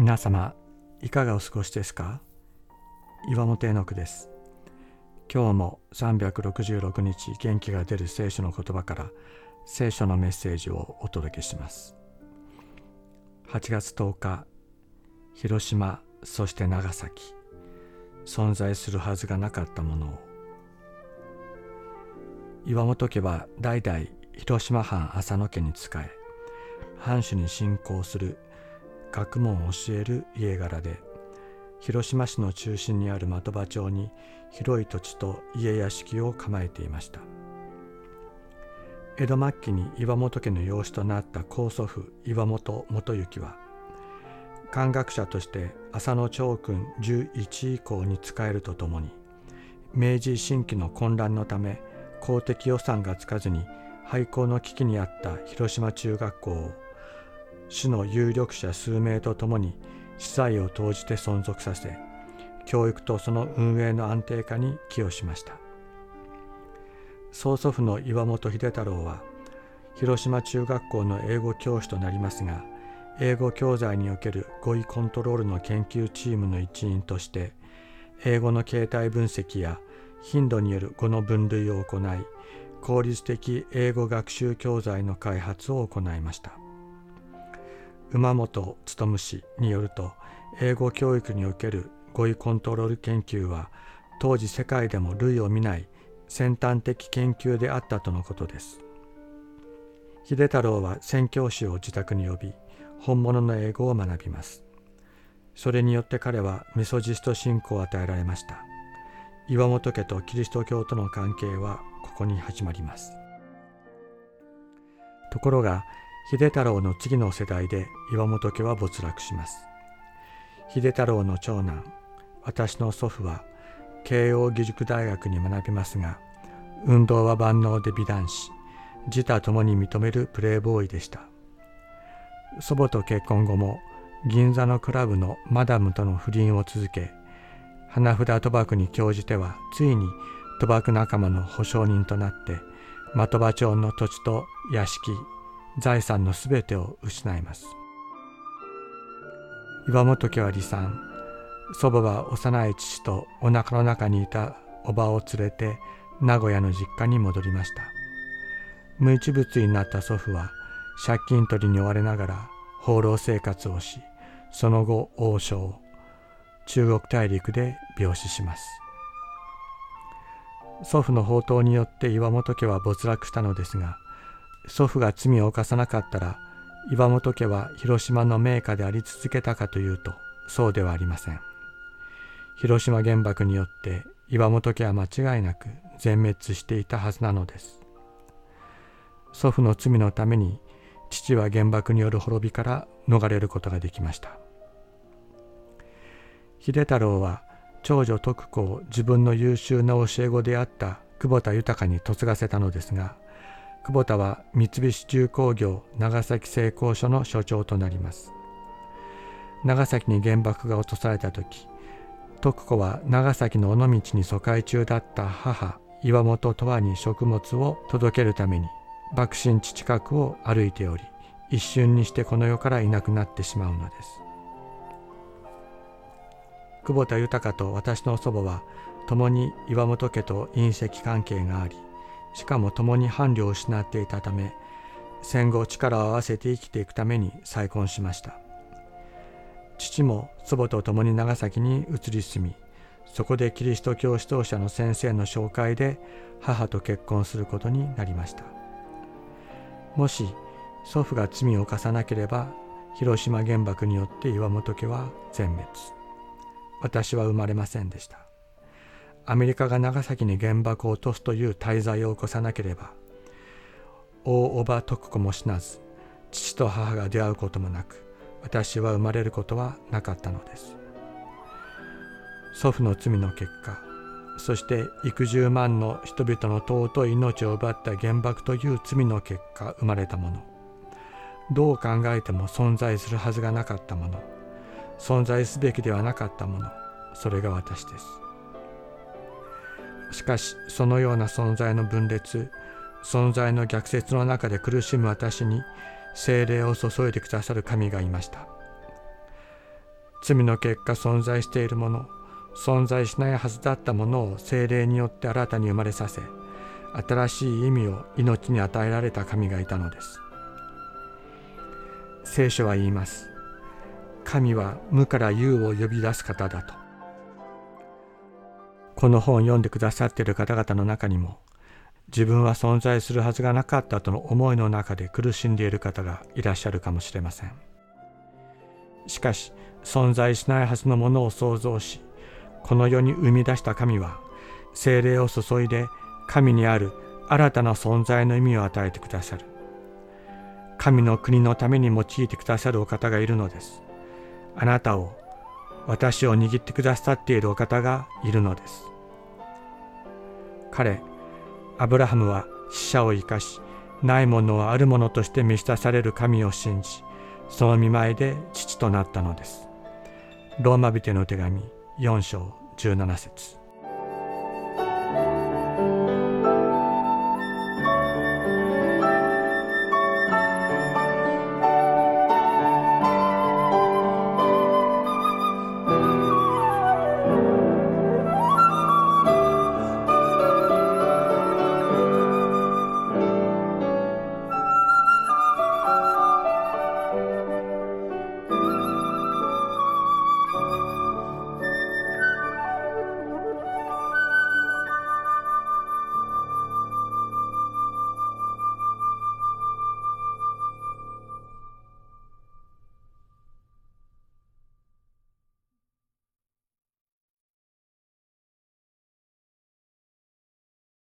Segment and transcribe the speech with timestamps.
[0.00, 0.54] 皆様
[1.02, 2.20] いかがお過ごしですか？
[3.32, 4.30] 岩本絵の句です。
[5.28, 9.10] 今日も366日元気が出る聖書の言葉から
[9.66, 11.96] 聖書のメッセージをお届けします。
[13.48, 14.46] 8月10日
[15.34, 17.34] 広島そして長崎。
[18.24, 20.10] 存在するはずがなかったものを。
[22.66, 24.04] 岩本家は代々
[24.34, 26.08] 広島藩浅野家に仕え
[27.00, 28.38] 藩主に信仰する
[29.12, 31.00] 学問を教える家柄で
[31.80, 34.10] 広島市の中心にある的場町に
[34.50, 37.20] 広い土地と家屋敷を構えていました。
[39.20, 43.56] 江戸末期に岩本家の養子となった高祖父岩本元行は
[44.70, 49.10] 漢学者として浅野長君11以降に仕えるとともに
[49.92, 51.82] 明治新規の混乱のため
[52.20, 53.64] 公的予算がつかずに
[54.04, 56.72] 廃校の危機にあった広島中学校を
[57.68, 59.74] 市の有力者数名とともに
[60.16, 61.96] 資材を投じて存続させ
[62.64, 65.58] 教育とその運営の安定化に寄与しました。
[67.30, 69.22] 曽祖父の岩本秀太郎は
[69.94, 72.64] 広島中学校の英語教師となりますが
[73.20, 77.52] 英語教材における語彙コントロールの研究チームの一員として
[78.24, 79.78] 英語の形態分析や
[80.22, 82.00] 頻度による語の分類を行い
[82.80, 86.52] 効率的英語学習教材の開発を行いました。
[88.10, 90.12] 馬本勉氏によると
[90.60, 93.70] 英語教育における語彙コントロール研究は
[94.18, 95.86] 当時世界でも類を見ない
[96.26, 98.80] 先端的研究であったとのことです。
[100.24, 102.52] 秀太郎は宣教師を自宅に呼び
[103.00, 104.62] 本物の英語を学びます。
[105.54, 108.64] それによって彼はメソジスト信仰を与えられました。
[109.48, 113.12] 岩本家とキリスト教との関係はここに始まります。
[115.30, 115.84] ところが
[116.30, 119.64] 秀太郎の次の世代で岩本家は没落します。
[120.68, 121.90] 秀太郎の長男
[122.42, 123.44] 私の祖父は
[124.04, 126.18] 慶応義塾大学に学びますが
[126.84, 128.50] 運動は万能で美男子
[129.06, 131.22] 自他ともに認めるプレーボーイでした。
[132.60, 133.80] 祖母と結婚後も
[134.30, 137.10] 銀座のクラブのマダムとの不倫を続け
[137.88, 140.06] 花札賭博に興じてはついに
[140.60, 142.58] 賭博仲間の保証人となって
[143.14, 145.10] 的場町の土地と屋敷
[145.80, 147.64] 財産のすべてを失います。
[149.88, 151.00] 岩本家は離散。
[151.74, 155.78] 祖母は幼い父とお腹の中にいたおばを連れて
[156.20, 157.82] 名古屋の実家に戻りました。
[158.98, 160.50] 無一物になった祖父は
[161.06, 162.50] 借金取りに追われながら
[162.80, 164.00] 放浪生活をし
[164.50, 165.78] その後王将
[166.66, 168.66] 中国大陸で病死します。
[170.82, 173.98] 祖父の宝刀によって岩本家は没落したのですが
[174.68, 176.38] 祖父が罪を犯さなかったら
[176.90, 180.14] 岩本家は広島の名家であり続けたかというと
[180.46, 181.40] そうではありません。
[182.56, 185.68] 広島原爆によって岩本家は間違いなく
[185.98, 187.82] 全滅していたはずなのです。
[189.32, 190.58] 祖父の罪のために
[191.10, 194.38] 父は原爆による滅びから逃れることができました。
[196.60, 197.42] 秀太郎は
[197.82, 203.16] 長女徳子を自分の優秀な教え子であった久保田豊に嫁がせたのですが
[203.84, 208.32] 久保田は三菱重工業長崎製鋼所の所長となります。
[209.64, 211.66] 長崎に原爆が落とされた時
[212.40, 218.68] 徳子は長崎の尾道に疎開中だった母岩本とわに食物を届けるために
[219.16, 221.02] 爆心地近くを歩いており
[221.50, 224.20] 一瞬にしてこの世からいなくなってしまうのです。
[226.84, 228.62] 久保田豊と私の祖母は
[229.08, 231.76] 共に岩本家と隕石関係があり
[232.38, 234.54] しかも共に伴侶を失っていたため
[235.22, 238.38] 戦後力を合わせて生きていくために再婚しました。
[239.76, 242.54] 父も祖母と共に長崎に移り住み
[243.06, 245.98] そこでキリスト教指導者の先生の紹介で
[246.40, 248.44] 母と結婚することになりました。
[249.96, 250.24] もし
[250.84, 252.52] 祖父が罪を犯さなければ
[252.94, 255.66] 広島原爆によって岩本家は全滅。
[256.82, 258.27] 私は生まれませんでした。
[259.30, 262.92] アメリカが長崎に原爆を落とすという滞在を起こさなければ
[264.24, 265.80] 大おば徳子も死なず
[266.30, 268.02] 父と母が出会うこともなく
[268.42, 270.76] 私は生まれることはなかったのです。
[272.54, 273.78] 祖父の罪の結果
[274.38, 280.42] そして幾十万の人々の尊い命を奪った原爆という罪の結果生まれたもの。
[281.52, 284.22] どう考えても存在するはずがなかったもの。
[284.98, 286.70] 存在すべきではなかったもの。
[287.12, 288.27] それが私です。
[290.10, 292.50] しかしそのような存在の分裂
[293.04, 295.62] 存在の逆説の中で苦しむ私に
[296.14, 298.46] 精霊を注いでくださる神がいました。
[300.22, 302.08] 罪の結果存在しているもの
[302.56, 306.20] 存在しないはずだったものを精霊によって新たに生まれさせ
[307.06, 310.18] 新しい意味を命に与えられた神がいたのです。
[312.24, 313.28] 聖書は言います。
[314.24, 316.87] 神は無から有を呼び出す方だと。
[318.98, 321.38] この本を読んでくださっている方々の中にも
[322.08, 327.52] 自分は存在するはずがなかったとの思いの中で苦しんでいる方がいらっしゃるかもしれません。
[329.06, 329.52] しかし
[329.84, 332.00] 存在しないはずのものを創造し
[332.64, 334.18] この世に生み出した神は
[334.74, 335.86] 精霊を注いで
[336.26, 336.90] 神にある
[337.28, 339.44] 新たな存在の意味を与えてくださる。
[340.76, 343.80] 神の国のために用いてくださるお方がいるのです。
[344.56, 345.16] あなたを
[345.88, 348.84] 私を握ってくださっているお方がいるのです。
[350.70, 351.00] 彼
[351.78, 353.60] アブラハムは死者を生かし
[354.02, 357.02] ないものをあるものとして召し出される神を信じ
[357.48, 359.66] その見舞いで父となったのです。
[360.60, 361.62] ローマ人の手紙
[361.98, 363.57] 4章17節。